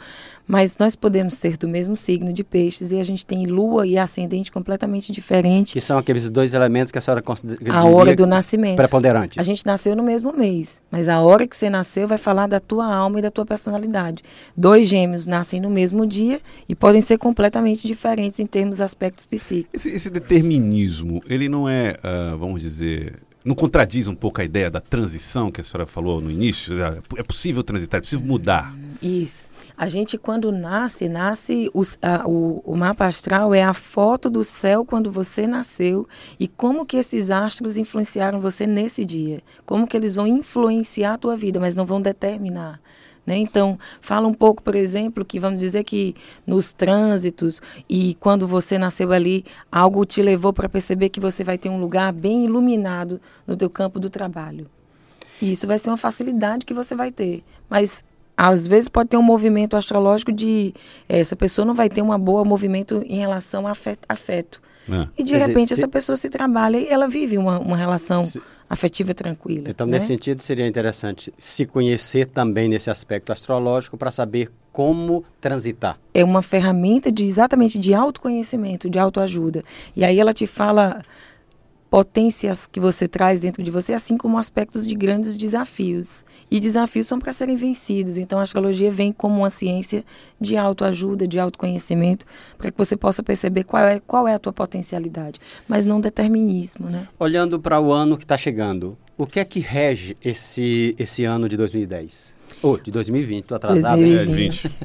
Mas 0.47 0.77
nós 0.79 0.97
podemos 0.97 1.35
ser 1.35 1.57
do 1.57 1.69
mesmo 1.69 1.97
signo 1.97 2.33
de 2.33 2.43
peixes 2.43 2.93
e 2.93 2.99
a 2.99 3.05
gente 3.05 3.25
tem 3.25 3.47
lua 3.47 3.87
e 3.87 3.97
ascendente 3.97 4.51
completamente 4.51 5.13
diferente. 5.13 5.75
Que 5.75 5.81
são 5.81 5.97
aqueles 5.97 6.29
dois 6.29 6.55
elementos 6.55 6.91
que 6.91 6.99
a 6.99 7.01
senhora 7.01 7.23
considera. 7.23 7.73
A 7.73 7.85
hora 7.85 8.15
do 8.17 8.27
nascimento. 8.27 8.77
Preponderantes. 8.77 9.39
A 9.39 9.43
gente 9.43 9.65
nasceu 9.65 9.95
no 9.95 10.03
mesmo 10.03 10.33
mês, 10.33 10.79
mas 10.91 11.09
a 11.09 11.21
hora 11.21 11.47
que 11.47 11.57
você 11.57 11.71
nasceu 11.71 12.09
vai 12.09 12.19
falar 12.19 12.47
da 12.47 12.59
tua 12.59 12.93
alma 12.93 13.19
e 13.19 13.23
da 13.23 13.31
tua 13.31 13.47
personalidade. 13.47 14.23
Dois 14.57 14.89
gêmeos 14.89 15.27
nascem 15.27 15.61
no 15.61 15.71
mesmo 15.71 16.07
dia 16.07 16.41
e 16.69 16.75
podem 16.75 17.01
ser 17.01 17.19
completamente 17.19 17.87
diferentes 17.87 18.41
em 18.41 18.47
termos 18.47 18.81
aspectos 18.81 19.27
psíquicos. 19.27 19.87
Esse, 19.87 19.97
esse 19.97 20.11
determinismo, 20.11 21.23
ele 21.29 21.49
não 21.49 21.69
é, 21.69 21.97
uh, 22.05 22.37
vamos 22.37 22.61
dizer, 22.61 23.15
não 23.45 23.55
contradiz 23.55 24.07
um 24.07 24.15
pouco 24.15 24.41
a 24.41 24.45
ideia 24.45 24.71
da 24.71 24.81
transição 24.81 25.51
que 25.51 25.61
a 25.61 25.65
senhora 25.65 25.87
falou 25.87 26.21
no 26.21 26.31
início? 26.31 26.75
É 27.17 27.23
possível 27.23 27.63
transitar, 27.63 27.99
é 27.99 28.03
possível 28.03 28.27
mudar. 28.27 28.75
Isso. 29.01 29.45
A 29.77 29.89
gente, 29.89 30.19
quando 30.19 30.53
nasce, 30.53 31.09
nasce 31.09 31.71
os, 31.73 31.99
a, 32.03 32.29
o, 32.29 32.61
o 32.65 32.77
mapa 32.77 33.07
astral 33.07 33.55
é 33.55 33.63
a 33.63 33.73
foto 33.73 34.29
do 34.29 34.45
céu 34.45 34.85
quando 34.85 35.11
você 35.11 35.47
nasceu 35.47 36.07
e 36.39 36.47
como 36.47 36.85
que 36.85 36.97
esses 36.97 37.31
astros 37.31 37.77
influenciaram 37.77 38.41
você 38.41 38.67
nesse 38.67 39.05
dia. 39.05 39.41
Como 39.65 39.87
que 39.87 39.97
eles 39.97 40.17
vão 40.17 40.27
influenciar 40.27 41.15
a 41.15 41.19
tua 41.19 41.37
vida, 41.37 41.59
mas 41.59 41.75
não 41.75 41.87
vão 41.87 42.01
determinar. 42.01 42.81
Né? 43.31 43.37
Então, 43.37 43.79
fala 44.01 44.27
um 44.27 44.35
pouco, 44.35 44.61
por 44.61 44.75
exemplo, 44.75 45.25
que 45.25 45.39
vamos 45.39 45.61
dizer 45.61 45.85
que 45.85 46.17
nos 46.45 46.73
trânsitos 46.73 47.63
e 47.89 48.17
quando 48.19 48.45
você 48.45 48.77
nasceu 48.77 49.13
ali, 49.13 49.45
algo 49.71 50.05
te 50.05 50.21
levou 50.21 50.53
para 50.53 50.69
perceber 50.69 51.11
que 51.11 51.21
você 51.21 51.45
vai 51.45 51.57
ter 51.57 51.69
um 51.69 51.81
lugar 51.81 52.13
bem 52.13 52.45
iluminado 52.45 53.21
no 53.47 53.55
teu 53.55 53.71
campo 53.71 54.01
do 54.01 54.11
trabalho. 54.11 54.67
E 55.41 55.53
isso 55.53 55.65
vai 55.65 55.79
ser 55.79 55.91
uma 55.91 55.97
facilidade 55.97 56.67
que 56.67 56.75
você 56.75 56.97
vai 56.97 57.13
ter. 57.13 57.45
Mas 57.69 58.03
às 58.49 58.67
vezes 58.67 58.89
pode 58.89 59.11
ter 59.11 59.19
um 59.19 59.23
movimento 59.23 59.77
astrológico 59.77 60.33
de 60.33 60.73
eh, 61.07 61.21
essa 61.21 61.37
pessoa 61.37 61.67
não 61.67 61.75
vai 61.75 61.91
ter 61.91 62.01
um 62.01 62.19
bom 62.19 62.43
movimento 62.43 63.05
em 63.07 63.19
relação 63.19 63.67
a 63.67 63.73
afeto. 63.73 64.07
afeto. 64.09 64.63
É. 64.91 65.07
E 65.19 65.23
de 65.23 65.33
Quer 65.33 65.47
repente 65.47 65.69
dizer, 65.69 65.83
essa 65.83 65.83
se... 65.83 65.89
pessoa 65.89 66.17
se 66.17 66.31
trabalha 66.31 66.79
e 66.79 66.89
ela 66.89 67.07
vive 67.07 67.37
uma, 67.37 67.59
uma 67.59 67.77
relação 67.77 68.19
se... 68.21 68.41
afetiva 68.69 69.13
tranquila. 69.13 69.69
Então, 69.69 69.87
né? 69.87 69.93
nesse 69.93 70.07
sentido, 70.07 70.43
seria 70.43 70.67
interessante 70.67 71.31
se 71.37 71.67
conhecer 71.67 72.29
também 72.29 72.67
nesse 72.67 72.89
aspecto 72.89 73.31
astrológico 73.31 73.99
para 73.99 74.11
saber 74.11 74.51
como 74.73 75.23
transitar. 75.39 75.99
É 76.15 76.25
uma 76.25 76.41
ferramenta 76.41 77.13
de 77.13 77.25
exatamente 77.25 77.79
de 77.79 77.93
autoconhecimento, 77.93 78.89
de 78.89 78.99
autoajuda. 78.99 79.63
E 79.95 80.03
aí 80.03 80.19
ela 80.19 80.33
te 80.33 80.47
fala 80.47 81.03
potências 81.91 82.69
que 82.69 82.79
você 82.79 83.09
traz 83.09 83.41
dentro 83.41 83.63
de 83.65 83.71
você, 83.71 83.93
assim 83.93 84.17
como 84.17 84.39
aspectos 84.39 84.87
de 84.87 84.95
grandes 84.95 85.37
desafios. 85.37 86.25
E 86.49 86.61
desafios 86.61 87.09
são 87.09 87.19
para 87.19 87.33
serem 87.33 87.57
vencidos. 87.57 88.17
Então 88.17 88.39
a 88.39 88.43
astrologia 88.43 88.93
vem 88.93 89.13
como 89.13 89.39
uma 89.39 89.51
ciência 89.51 90.05
de 90.41 90.57
autoajuda, 90.57 91.27
de 91.27 91.41
autoconhecimento, 91.41 92.25
para 92.57 92.71
que 92.71 92.79
você 92.79 92.97
possa 92.97 93.23
perceber 93.25 93.65
qual 93.65 93.83
é, 93.83 94.01
qual 94.01 94.29
é 94.29 94.35
a 94.35 94.39
tua 94.39 94.53
potencialidade, 94.53 95.41
mas 95.67 95.85
não 95.85 96.01
determinismo, 96.01 96.89
né? 96.89 97.09
Olhando 97.19 97.59
para 97.59 97.81
o 97.81 97.93
ano 97.93 98.17
que 98.17 98.25
está 98.25 98.37
chegando, 98.37 98.97
o 99.19 99.27
que 99.27 99.41
é 99.41 99.45
que 99.45 99.59
rege 99.59 100.17
esse, 100.25 100.95
esse 100.97 101.25
ano 101.25 101.49
de 101.49 101.57
2010? 101.57 102.39
Oh, 102.63 102.77
de 102.77 102.91
2020, 102.91 103.43
estou 103.43 103.57
atrasado. 103.57 104.01
2020. 104.01 104.79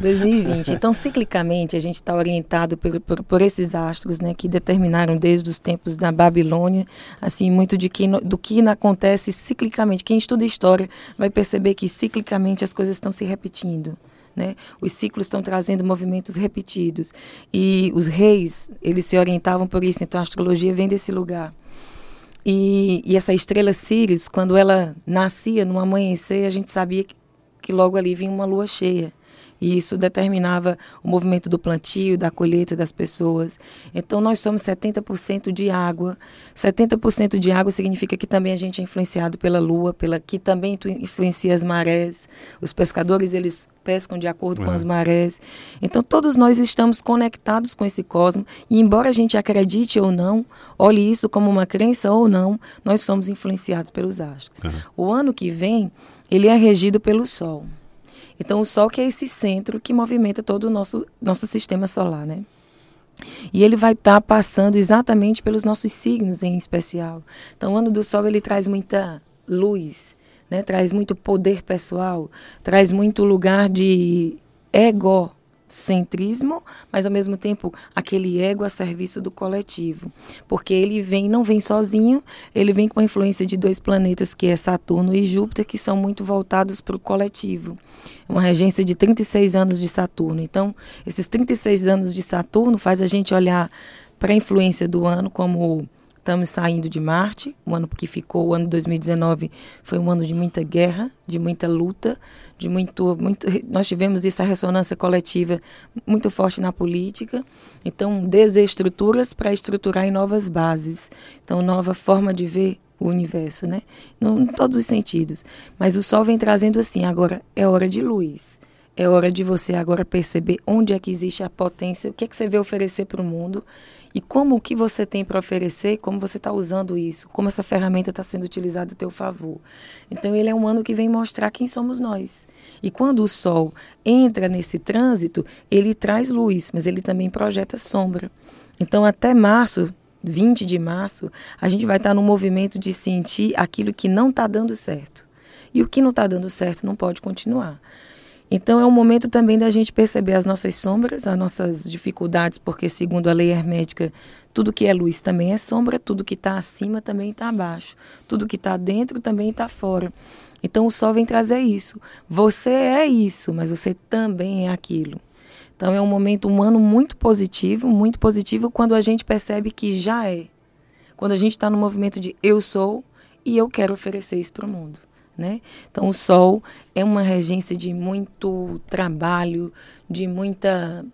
2020. 0.00 0.68
Então, 0.72 0.92
ciclicamente, 0.92 1.76
a 1.76 1.80
gente 1.80 1.96
está 1.96 2.14
orientado 2.14 2.76
por, 2.76 3.00
por, 3.00 3.22
por, 3.22 3.42
esses 3.42 3.74
astros, 3.74 4.20
né, 4.20 4.32
que 4.32 4.48
determinaram 4.48 5.16
desde 5.16 5.50
os 5.50 5.58
tempos 5.58 5.96
da 5.96 6.10
Babilônia, 6.10 6.86
assim, 7.20 7.50
muito 7.50 7.76
de 7.76 7.88
que, 7.88 8.06
do 8.06 8.38
que 8.38 8.60
acontece 8.68 9.32
ciclicamente. 9.32 10.04
Quem 10.04 10.16
estuda 10.16 10.44
história 10.44 10.88
vai 11.18 11.28
perceber 11.28 11.74
que 11.74 11.88
ciclicamente 11.88 12.64
as 12.64 12.72
coisas 12.72 12.96
estão 12.96 13.12
se 13.12 13.24
repetindo. 13.24 13.96
Né? 14.34 14.54
Os 14.80 14.92
ciclos 14.92 15.26
estão 15.26 15.42
trazendo 15.42 15.82
movimentos 15.84 16.36
repetidos. 16.36 17.12
E 17.52 17.90
os 17.94 18.06
reis, 18.06 18.70
eles 18.80 19.04
se 19.04 19.18
orientavam 19.18 19.66
por 19.66 19.82
isso. 19.82 20.04
Então, 20.04 20.20
a 20.20 20.22
astrologia 20.22 20.72
vem 20.72 20.86
desse 20.86 21.10
lugar. 21.10 21.52
E, 22.46 23.02
e, 23.04 23.16
essa 23.16 23.34
estrela 23.34 23.72
Sirius, 23.72 24.28
quando 24.28 24.56
ela 24.56 24.96
nascia 25.06 25.64
no 25.64 25.78
amanhecer, 25.78 26.46
a 26.46 26.50
gente 26.50 26.70
sabia 26.70 27.04
que, 27.04 27.14
que 27.68 27.72
logo 27.74 27.98
ali 27.98 28.14
vinha 28.14 28.30
uma 28.30 28.46
lua 28.46 28.66
cheia. 28.66 29.12
E 29.60 29.76
isso 29.76 29.98
determinava 29.98 30.78
o 31.02 31.08
movimento 31.08 31.50
do 31.50 31.58
plantio, 31.58 32.16
da 32.16 32.30
colheita 32.30 32.74
das 32.74 32.92
pessoas. 32.92 33.60
Então, 33.94 34.22
nós 34.22 34.38
somos 34.38 34.62
70% 34.62 35.52
de 35.52 35.68
água. 35.68 36.16
70% 36.56 37.38
de 37.38 37.50
água 37.50 37.70
significa 37.70 38.16
que 38.16 38.26
também 38.26 38.54
a 38.54 38.56
gente 38.56 38.80
é 38.80 38.84
influenciado 38.84 39.36
pela 39.36 39.58
lua, 39.58 39.92
pela 39.92 40.18
que 40.18 40.38
também 40.38 40.78
influencia 40.98 41.54
as 41.54 41.62
marés. 41.62 42.26
Os 42.58 42.72
pescadores, 42.72 43.34
eles 43.34 43.68
pescam 43.84 44.18
de 44.18 44.28
acordo 44.28 44.62
é. 44.62 44.64
com 44.64 44.70
as 44.70 44.84
marés. 44.84 45.40
Então, 45.82 46.02
todos 46.02 46.36
nós 46.36 46.58
estamos 46.58 47.02
conectados 47.02 47.74
com 47.74 47.84
esse 47.84 48.02
cosmos. 48.02 48.46
E, 48.70 48.78
embora 48.78 49.08
a 49.08 49.12
gente 49.12 49.36
acredite 49.36 49.98
ou 49.98 50.10
não, 50.10 50.46
olhe 50.78 51.10
isso 51.10 51.28
como 51.28 51.50
uma 51.50 51.66
crença 51.66 52.12
ou 52.12 52.28
não, 52.28 52.58
nós 52.84 53.00
somos 53.00 53.28
influenciados 53.28 53.90
pelos 53.90 54.20
astros. 54.20 54.62
Uhum. 54.62 54.80
O 54.96 55.12
ano 55.12 55.34
que 55.34 55.50
vem, 55.50 55.90
ele 56.30 56.48
é 56.48 56.56
regido 56.56 57.00
pelo 57.00 57.26
Sol. 57.26 57.64
Então, 58.38 58.60
o 58.60 58.64
Sol 58.64 58.88
que 58.88 59.00
é 59.00 59.06
esse 59.06 59.28
centro 59.28 59.80
que 59.80 59.92
movimenta 59.92 60.42
todo 60.42 60.64
o 60.64 60.70
nosso, 60.70 61.06
nosso 61.20 61.46
sistema 61.46 61.86
solar, 61.86 62.26
né? 62.26 62.44
E 63.52 63.64
ele 63.64 63.76
vai 63.76 63.94
estar 63.94 64.14
tá 64.14 64.20
passando 64.20 64.76
exatamente 64.76 65.42
pelos 65.42 65.64
nossos 65.64 65.90
signos 65.92 66.42
em 66.42 66.56
especial. 66.56 67.22
Então, 67.56 67.74
o 67.74 67.76
ano 67.76 67.90
do 67.90 68.04
Sol 68.04 68.26
ele 68.26 68.40
traz 68.40 68.66
muita 68.66 69.20
luz, 69.48 70.16
né? 70.48 70.62
traz 70.62 70.92
muito 70.92 71.16
poder 71.16 71.62
pessoal, 71.62 72.30
traz 72.62 72.92
muito 72.92 73.24
lugar 73.24 73.68
de 73.68 74.36
ego 74.72 75.34
centrismo, 75.68 76.62
mas 76.90 77.06
ao 77.06 77.12
mesmo 77.12 77.36
tempo 77.36 77.72
aquele 77.94 78.40
ego 78.40 78.64
a 78.64 78.68
serviço 78.68 79.20
do 79.20 79.30
coletivo, 79.30 80.10
porque 80.46 80.72
ele 80.72 81.00
vem 81.00 81.28
não 81.28 81.44
vem 81.44 81.60
sozinho, 81.60 82.22
ele 82.54 82.72
vem 82.72 82.88
com 82.88 83.00
a 83.00 83.04
influência 83.04 83.44
de 83.44 83.56
dois 83.56 83.78
planetas 83.78 84.34
que 84.34 84.46
é 84.46 84.56
Saturno 84.56 85.14
e 85.14 85.24
Júpiter 85.24 85.66
que 85.66 85.78
são 85.78 85.96
muito 85.96 86.24
voltados 86.24 86.80
para 86.80 86.96
o 86.96 86.98
coletivo. 87.00 87.78
Uma 88.28 88.40
regência 88.40 88.84
de 88.84 88.94
36 88.94 89.56
anos 89.56 89.80
de 89.80 89.88
Saturno. 89.88 90.40
Então, 90.40 90.74
esses 91.06 91.26
36 91.28 91.86
anos 91.86 92.14
de 92.14 92.22
Saturno 92.22 92.76
faz 92.76 93.00
a 93.00 93.06
gente 93.06 93.34
olhar 93.34 93.70
para 94.18 94.32
a 94.32 94.36
influência 94.36 94.86
do 94.86 95.06
ano 95.06 95.30
como 95.30 95.88
Estamos 96.28 96.50
saindo 96.50 96.90
de 96.90 97.00
Marte, 97.00 97.56
o 97.64 97.74
ano 97.74 97.88
que 97.88 98.06
ficou, 98.06 98.48
o 98.48 98.54
ano 98.54 98.68
2019 98.68 99.50
foi 99.82 99.98
um 99.98 100.10
ano 100.10 100.26
de 100.26 100.34
muita 100.34 100.62
guerra, 100.62 101.10
de 101.26 101.38
muita 101.38 101.66
luta, 101.66 102.20
de 102.58 102.68
muito, 102.68 103.16
muito 103.18 103.46
nós 103.66 103.88
tivemos 103.88 104.26
essa 104.26 104.42
ressonância 104.42 104.94
coletiva 104.94 105.58
muito 106.06 106.28
forte 106.28 106.60
na 106.60 106.70
política. 106.70 107.42
Então, 107.82 108.26
desestruturas 108.26 109.32
para 109.32 109.54
estruturar 109.54 110.04
em 110.04 110.10
novas 110.10 110.50
bases. 110.50 111.10
Então, 111.42 111.62
nova 111.62 111.94
forma 111.94 112.34
de 112.34 112.44
ver 112.44 112.78
o 113.00 113.08
universo, 113.08 113.66
né? 113.66 113.80
Em 114.20 114.48
todos 114.48 114.76
os 114.76 114.84
sentidos. 114.84 115.46
Mas 115.78 115.96
o 115.96 116.02
Sol 116.02 116.24
vem 116.24 116.36
trazendo 116.36 116.78
assim, 116.78 117.06
agora 117.06 117.40
é 117.56 117.66
hora 117.66 117.88
de 117.88 118.02
luz. 118.02 118.60
É 118.94 119.08
hora 119.08 119.32
de 119.32 119.42
você 119.42 119.74
agora 119.74 120.04
perceber 120.04 120.58
onde 120.66 120.92
é 120.92 120.98
que 120.98 121.10
existe 121.10 121.42
a 121.42 121.48
potência, 121.48 122.10
o 122.10 122.12
que 122.12 122.24
é 122.24 122.28
que 122.28 122.36
você 122.36 122.48
vê 122.48 122.58
oferecer 122.58 123.06
para 123.06 123.22
o 123.22 123.24
mundo 123.24 123.64
e 124.14 124.20
como 124.20 124.56
o 124.56 124.60
que 124.60 124.74
você 124.74 125.04
tem 125.04 125.24
para 125.24 125.38
oferecer, 125.38 125.98
como 125.98 126.18
você 126.18 126.36
está 126.36 126.52
usando 126.52 126.96
isso, 126.96 127.28
como 127.28 127.48
essa 127.48 127.62
ferramenta 127.62 128.10
está 128.10 128.22
sendo 128.22 128.44
utilizada 128.44 128.92
a 128.92 128.96
teu 128.96 129.10
favor. 129.10 129.58
Então 130.10 130.34
ele 130.34 130.48
é 130.48 130.54
um 130.54 130.66
ano 130.66 130.82
que 130.82 130.94
vem 130.94 131.08
mostrar 131.08 131.50
quem 131.50 131.68
somos 131.68 132.00
nós. 132.00 132.46
E 132.82 132.90
quando 132.90 133.22
o 133.22 133.28
Sol 133.28 133.72
entra 134.04 134.48
nesse 134.48 134.78
trânsito, 134.78 135.44
ele 135.70 135.94
traz 135.94 136.30
luz, 136.30 136.70
mas 136.72 136.86
ele 136.86 137.02
também 137.02 137.28
projeta 137.28 137.78
sombra. 137.78 138.30
Então 138.80 139.04
até 139.04 139.34
março 139.34 139.92
20 140.22 140.66
de 140.66 140.78
março, 140.78 141.30
a 141.60 141.68
gente 141.68 141.86
vai 141.86 141.96
estar 141.96 142.10
tá 142.10 142.14
no 142.14 142.22
movimento 142.22 142.78
de 142.78 142.92
sentir 142.92 143.52
aquilo 143.56 143.92
que 143.92 144.08
não 144.08 144.30
está 144.30 144.46
dando 144.46 144.74
certo. 144.74 145.26
E 145.72 145.82
o 145.82 145.88
que 145.88 146.02
não 146.02 146.10
está 146.10 146.26
dando 146.26 146.50
certo 146.50 146.84
não 146.84 146.96
pode 146.96 147.20
continuar. 147.20 147.80
Então 148.50 148.80
é 148.80 148.86
um 148.86 148.90
momento 148.90 149.28
também 149.28 149.58
da 149.58 149.68
gente 149.68 149.92
perceber 149.92 150.32
as 150.32 150.46
nossas 150.46 150.74
sombras, 150.74 151.26
as 151.26 151.36
nossas 151.36 151.84
dificuldades, 151.84 152.58
porque 152.58 152.88
segundo 152.88 153.28
a 153.28 153.32
lei 153.34 153.50
hermética, 153.50 154.10
tudo 154.54 154.72
que 154.72 154.86
é 154.86 154.94
luz 154.94 155.20
também 155.20 155.52
é 155.52 155.58
sombra, 155.58 155.98
tudo 155.98 156.24
que 156.24 156.32
está 156.32 156.56
acima 156.56 157.02
também 157.02 157.30
está 157.30 157.50
abaixo, 157.50 157.94
tudo 158.26 158.46
que 158.46 158.56
está 158.56 158.76
dentro 158.78 159.20
também 159.20 159.50
está 159.50 159.68
fora. 159.68 160.12
Então 160.62 160.86
o 160.86 160.90
sol 160.90 161.12
vem 161.12 161.26
trazer 161.26 161.58
isso. 161.58 162.00
Você 162.28 162.70
é 162.70 163.06
isso, 163.06 163.52
mas 163.52 163.70
você 163.70 163.94
também 164.08 164.66
é 164.66 164.72
aquilo. 164.72 165.20
Então 165.76 165.92
é 165.92 166.00
um 166.00 166.06
momento 166.06 166.48
humano 166.48 166.80
muito 166.80 167.16
positivo, 167.16 167.86
muito 167.86 168.18
positivo 168.18 168.70
quando 168.70 168.94
a 168.94 169.00
gente 169.00 169.24
percebe 169.24 169.70
que 169.70 169.98
já 169.98 170.28
é. 170.28 170.46
Quando 171.16 171.32
a 171.32 171.36
gente 171.36 171.52
está 171.52 171.68
no 171.68 171.76
movimento 171.76 172.18
de 172.18 172.34
eu 172.42 172.60
sou 172.60 173.04
e 173.44 173.56
eu 173.56 173.68
quero 173.68 173.92
oferecer 173.92 174.40
isso 174.40 174.52
para 174.52 174.66
o 174.66 174.68
mundo. 174.68 175.07
Né? 175.38 175.60
Então, 175.88 176.08
o 176.08 176.12
Sol 176.12 176.60
é 176.96 177.04
uma 177.04 177.22
regência 177.22 177.76
de 177.76 177.94
muito 177.94 178.80
trabalho, 178.88 179.72
de 180.10 180.26
muita 180.26 181.06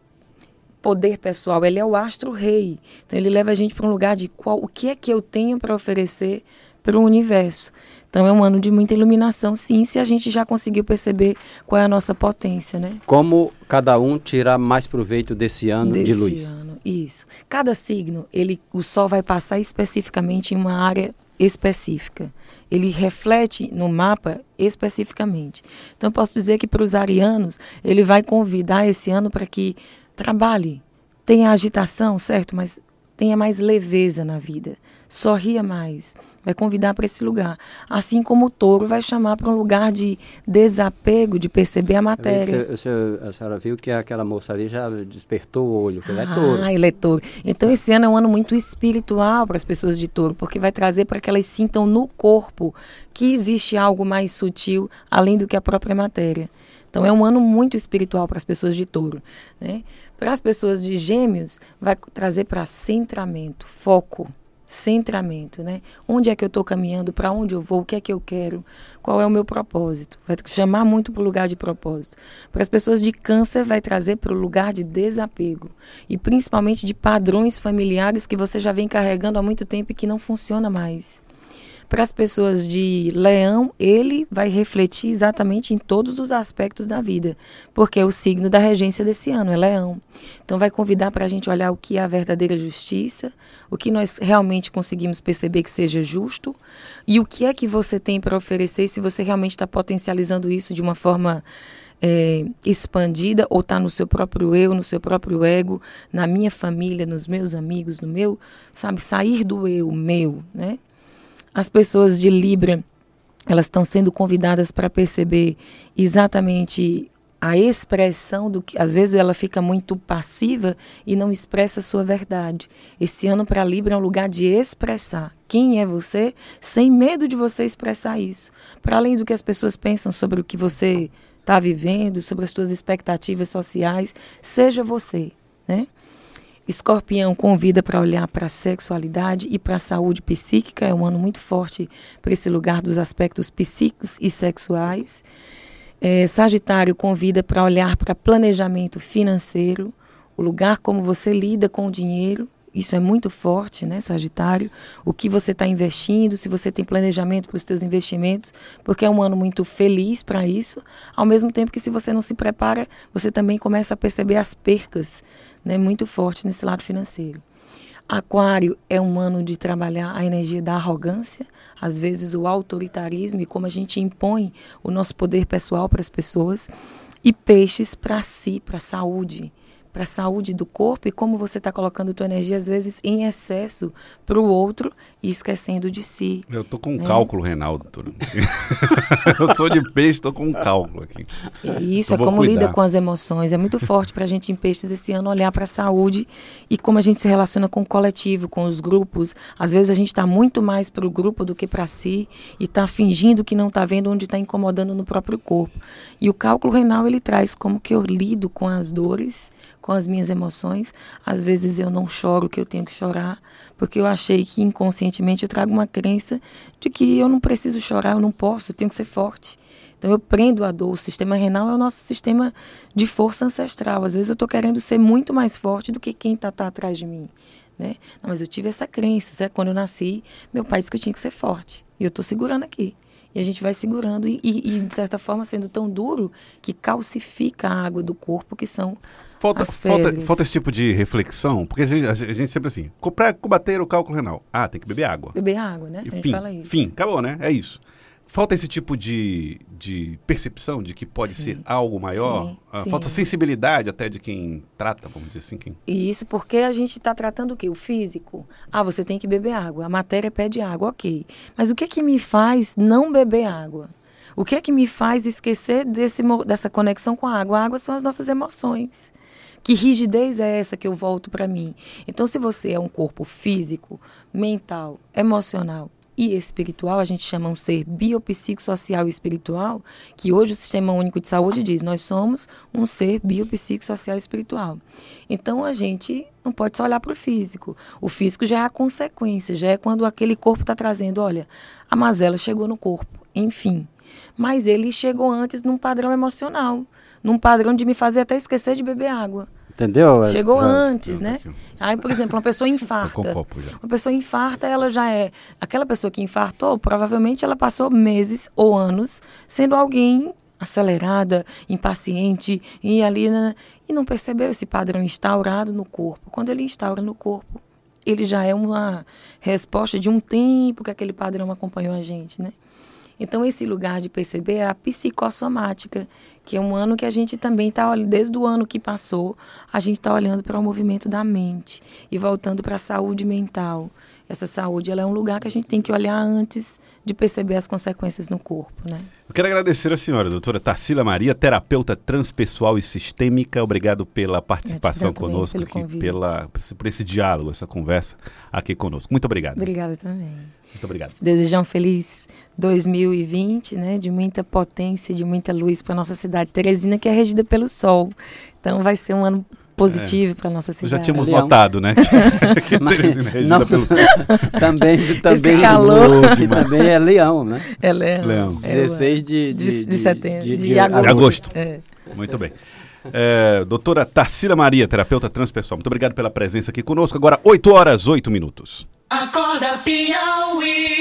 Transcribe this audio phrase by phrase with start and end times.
[0.81, 1.63] poder pessoal.
[1.63, 2.79] Ele é o astro rei.
[3.07, 5.21] Então, ele leva a gente para um lugar de qual, o que é que eu
[5.21, 6.43] tenho para oferecer
[6.83, 7.71] para o universo.
[8.09, 11.83] Então, é um ano de muita iluminação, sim, se a gente já conseguiu perceber qual
[11.83, 12.99] é a nossa potência, né?
[13.05, 16.45] Como cada um tirar mais proveito desse ano desse de luz?
[16.45, 17.27] Ano, isso.
[17.49, 22.33] Cada signo, ele, o Sol vai passar especificamente em uma área específica
[22.71, 25.63] ele reflete no mapa especificamente.
[25.97, 29.77] Então, posso dizer que para os arianos, ele vai convidar esse ano para que
[30.17, 30.83] trabalhe,
[31.27, 32.55] tenha agitação, certo?
[32.55, 32.81] Mas
[33.17, 34.77] tenha mais leveza na vida,
[35.09, 37.57] sorria mais, vai convidar para esse lugar.
[37.89, 42.67] Assim como o touro vai chamar para um lugar de desapego, de perceber a matéria.
[42.71, 42.89] Você,
[43.23, 46.63] a senhora viu que aquela moça ali já despertou o olho, que ele é touro.
[46.63, 47.23] Ah, ele é touro.
[47.45, 50.73] Então esse ano é um ano muito espiritual para as pessoas de touro, porque vai
[50.73, 52.75] trazer para que elas sintam no corpo
[53.13, 56.51] que existe algo mais sutil além do que a própria matéria.
[56.95, 59.21] Então é um ano muito espiritual para as pessoas de touro.
[59.61, 59.83] Né?
[60.17, 64.29] Para as pessoas de gêmeos, vai trazer para centramento, foco,
[64.65, 65.83] centramento, né?
[66.07, 68.21] Onde é que eu estou caminhando, para onde eu vou, o que é que eu
[68.21, 68.65] quero,
[69.03, 70.21] qual é o meu propósito.
[70.25, 72.17] Vai chamar muito para o lugar de propósito.
[72.53, 75.73] Para as pessoas de câncer, vai trazer para o lugar de desapego.
[76.09, 80.07] E principalmente de padrões familiares que você já vem carregando há muito tempo e que
[80.07, 81.24] não funciona mais.
[81.89, 87.37] Para as pessoas de leão, ele vai refletir exatamente em todos os aspectos da vida,
[87.75, 90.01] porque é o signo da regência desse ano, é leão.
[90.45, 93.33] Então, vai convidar para a gente olhar o que é a verdadeira justiça,
[93.71, 96.57] o que nós realmente conseguimos perceber que seja justo,
[97.07, 100.73] e o que é que você tem para oferecer se você realmente está potencializando isso
[100.75, 101.45] de uma forma.
[102.07, 105.81] É, expandida ou está no seu próprio eu, no seu próprio ego,
[106.13, 108.39] na minha família, nos meus amigos, no meu,
[108.75, 110.79] sabe, sair do eu, meu, né?
[111.55, 112.83] As pessoas de Libra
[113.47, 115.57] elas estão sendo convidadas para perceber
[115.97, 120.75] exatamente a expressão do que às vezes ela fica muito passiva
[121.07, 122.71] e não expressa a sua verdade.
[122.99, 127.37] Esse ano para Libra é um lugar de expressar quem é você, sem medo de
[127.37, 128.51] você expressar isso.
[128.81, 132.51] Para além do que as pessoas pensam sobre o que você está vivendo, sobre as
[132.51, 135.31] suas expectativas sociais, seja você,
[135.69, 135.87] né?
[136.67, 140.87] Escorpião convida para olhar para a sexualidade e para a saúde psíquica.
[140.87, 141.89] É um ano muito forte
[142.23, 145.23] para esse lugar dos aspectos psíquicos e sexuais.
[146.01, 149.93] É, Sagitário convida para olhar para planejamento financeiro,
[150.37, 152.49] o lugar como você lida com o dinheiro.
[152.75, 154.69] Isso é muito forte, né, Sagitário?
[155.05, 158.53] O que você está investindo, se você tem planejamento para os seus investimentos,
[158.83, 160.83] porque é um ano muito feliz para isso.
[161.15, 164.55] Ao mesmo tempo que se você não se prepara, você também começa a perceber as
[164.55, 165.23] percas
[165.65, 167.43] né, muito forte nesse lado financeiro.
[168.09, 171.47] Aquário é um ano de trabalhar a energia da arrogância,
[171.81, 174.53] às vezes o autoritarismo e como a gente impõe
[174.83, 176.69] o nosso poder pessoal para as pessoas.
[177.25, 179.51] E peixes para si, para a saúde
[179.95, 183.27] para a saúde do corpo e como você está colocando tua energia às vezes em
[183.27, 183.95] excesso
[184.27, 184.93] para o outro
[185.25, 186.45] e esquecendo de si.
[186.51, 187.07] Eu tô com um né?
[187.07, 188.13] cálculo renal, doutora.
[189.41, 191.25] eu sou de peixe, tô com um cálculo aqui.
[191.81, 192.53] E isso eu é como cuidar.
[192.53, 193.51] lida com as emoções.
[193.51, 196.29] É muito forte para a gente em peixes esse ano olhar para a saúde
[196.69, 199.35] e como a gente se relaciona com o coletivo, com os grupos.
[199.59, 202.29] Às vezes a gente está muito mais para o grupo do que para si
[202.61, 205.81] e está fingindo que não está vendo onde está incomodando no próprio corpo.
[206.21, 209.55] E o cálculo renal ele traz como que eu lido com as dores
[209.85, 210.95] com as minhas emoções.
[211.27, 213.39] Às vezes eu não choro que eu tenho que chorar,
[213.77, 216.41] porque eu achei que inconscientemente eu trago uma crença
[216.81, 219.59] de que eu não preciso chorar, eu não posso, eu tenho que ser forte.
[219.99, 220.93] Então eu prendo a dor.
[220.93, 222.53] O sistema renal é o nosso sistema
[222.95, 224.05] de força ancestral.
[224.05, 226.99] Às vezes eu estou querendo ser muito mais forte do que quem está tá atrás
[226.99, 227.29] de mim.
[227.79, 227.97] Né?
[228.23, 229.49] Não, mas eu tive essa crença.
[229.49, 231.83] Quando eu nasci, meu pai disse que eu tinha que ser forte.
[231.99, 232.95] E eu estou segurando aqui.
[233.35, 236.31] E a gente vai segurando e, e, e, de certa forma, sendo tão duro
[236.63, 238.97] que calcifica a água do corpo, que são
[239.41, 243.35] falta, falta, falta esse tipo de reflexão, porque a gente, a gente sempre assim, para
[243.35, 245.33] combater o cálculo renal, ah, tem que beber água.
[245.33, 246.03] Beber água, né?
[246.05, 246.71] E, a gente fim, fala isso.
[246.71, 247.37] Fim, acabou, né?
[247.41, 247.81] É isso.
[248.27, 252.49] Falta esse tipo de, de percepção de que pode sim, ser algo maior?
[252.49, 255.57] Sim, ah, falta sensibilidade até de quem trata, vamos dizer assim.
[255.57, 255.77] Quem...
[255.87, 257.69] E isso porque a gente está tratando o quê?
[257.69, 258.47] O físico.
[258.73, 259.87] Ah, você tem que beber água.
[259.87, 261.25] A matéria pede água, ok.
[261.57, 263.89] Mas o que, que me faz não beber água?
[264.35, 267.61] O que é que me faz esquecer desse, dessa conexão com a água?
[267.61, 269.13] A água são as nossas emoções.
[269.63, 271.75] Que rigidez é essa que eu volto para mim?
[272.07, 274.01] Então, se você é um corpo físico,
[274.33, 279.83] mental, emocional e espiritual, a gente chama um ser biopsicossocial e espiritual,
[280.17, 284.79] que hoje o Sistema Único de Saúde diz, nós somos um ser biopsicossocial e espiritual.
[285.29, 287.77] Então, a gente não pode só olhar para o físico.
[288.01, 291.49] O físico já é a consequência, já é quando aquele corpo está trazendo, olha,
[291.91, 293.87] a mazela chegou no corpo, enfim.
[294.37, 296.87] Mas ele chegou antes num padrão emocional
[297.25, 299.49] num padrão de me fazer até esquecer de beber água.
[299.75, 300.29] Entendeu?
[300.29, 301.41] Chegou já, antes, né?
[301.81, 303.33] Aí, por exemplo, uma pessoa infarta.
[303.83, 305.33] uma pessoa infarta, ela já é.
[305.61, 313.03] Aquela pessoa que infartou, provavelmente ela passou meses ou anos sendo alguém acelerada, impaciente, e
[313.03, 313.55] ali, né,
[313.89, 316.31] e não percebeu esse padrão instaurado no corpo.
[316.31, 317.61] Quando ele instaura no corpo,
[318.07, 319.05] ele já é uma
[319.41, 322.53] resposta de um tempo que aquele padrão acompanhou a gente, né?
[323.19, 326.09] Então, esse lugar de perceber é a psicossomática,
[326.45, 329.37] que é um ano que a gente também está olhando, desde o ano que passou,
[329.73, 333.91] a gente está olhando para o movimento da mente e voltando para a saúde mental.
[334.29, 337.57] Essa saúde ela é um lugar que a gente tem que olhar antes de perceber
[337.57, 338.73] as consequências no corpo.
[338.91, 338.99] Né?
[339.29, 343.63] Eu quero agradecer a senhora, doutora Tarsila Maria, terapeuta transpessoal e sistêmica.
[343.63, 348.17] Obrigado pela participação conosco aqui, pela, por esse diálogo, essa conversa
[348.51, 349.13] aqui conosco.
[349.13, 349.59] Muito obrigado.
[349.59, 350.31] Obrigada também.
[350.73, 351.15] Muito obrigado.
[351.21, 352.27] Desejar um feliz
[352.59, 357.45] 2020, né, de muita potência, de muita luz para nossa cidade Teresina, que é regida
[357.45, 358.11] pelo sol.
[358.61, 359.45] Então vai ser um ano
[359.77, 360.35] positivo é.
[360.35, 360.91] para nossa cidade.
[360.91, 361.43] Já tínhamos Leão.
[361.43, 361.95] notado, né?
[362.67, 363.87] que, Mas, é pelo...
[364.59, 366.37] também também, calor.
[366.49, 367.61] também é Leão, né?
[367.81, 368.25] É Leão.
[368.25, 368.55] Leão.
[368.57, 371.09] 16 de, de, de, de setembro, de, de, de agosto.
[371.09, 371.51] agosto.
[371.55, 371.81] É.
[372.15, 372.53] Muito bem.
[373.13, 377.17] É, doutora Tarsila Maria, terapeuta transpessoal, muito obrigado pela presença aqui conosco.
[377.19, 378.87] Agora, 8 horas, 8 minutos.
[379.11, 380.94] Acorda Piauí.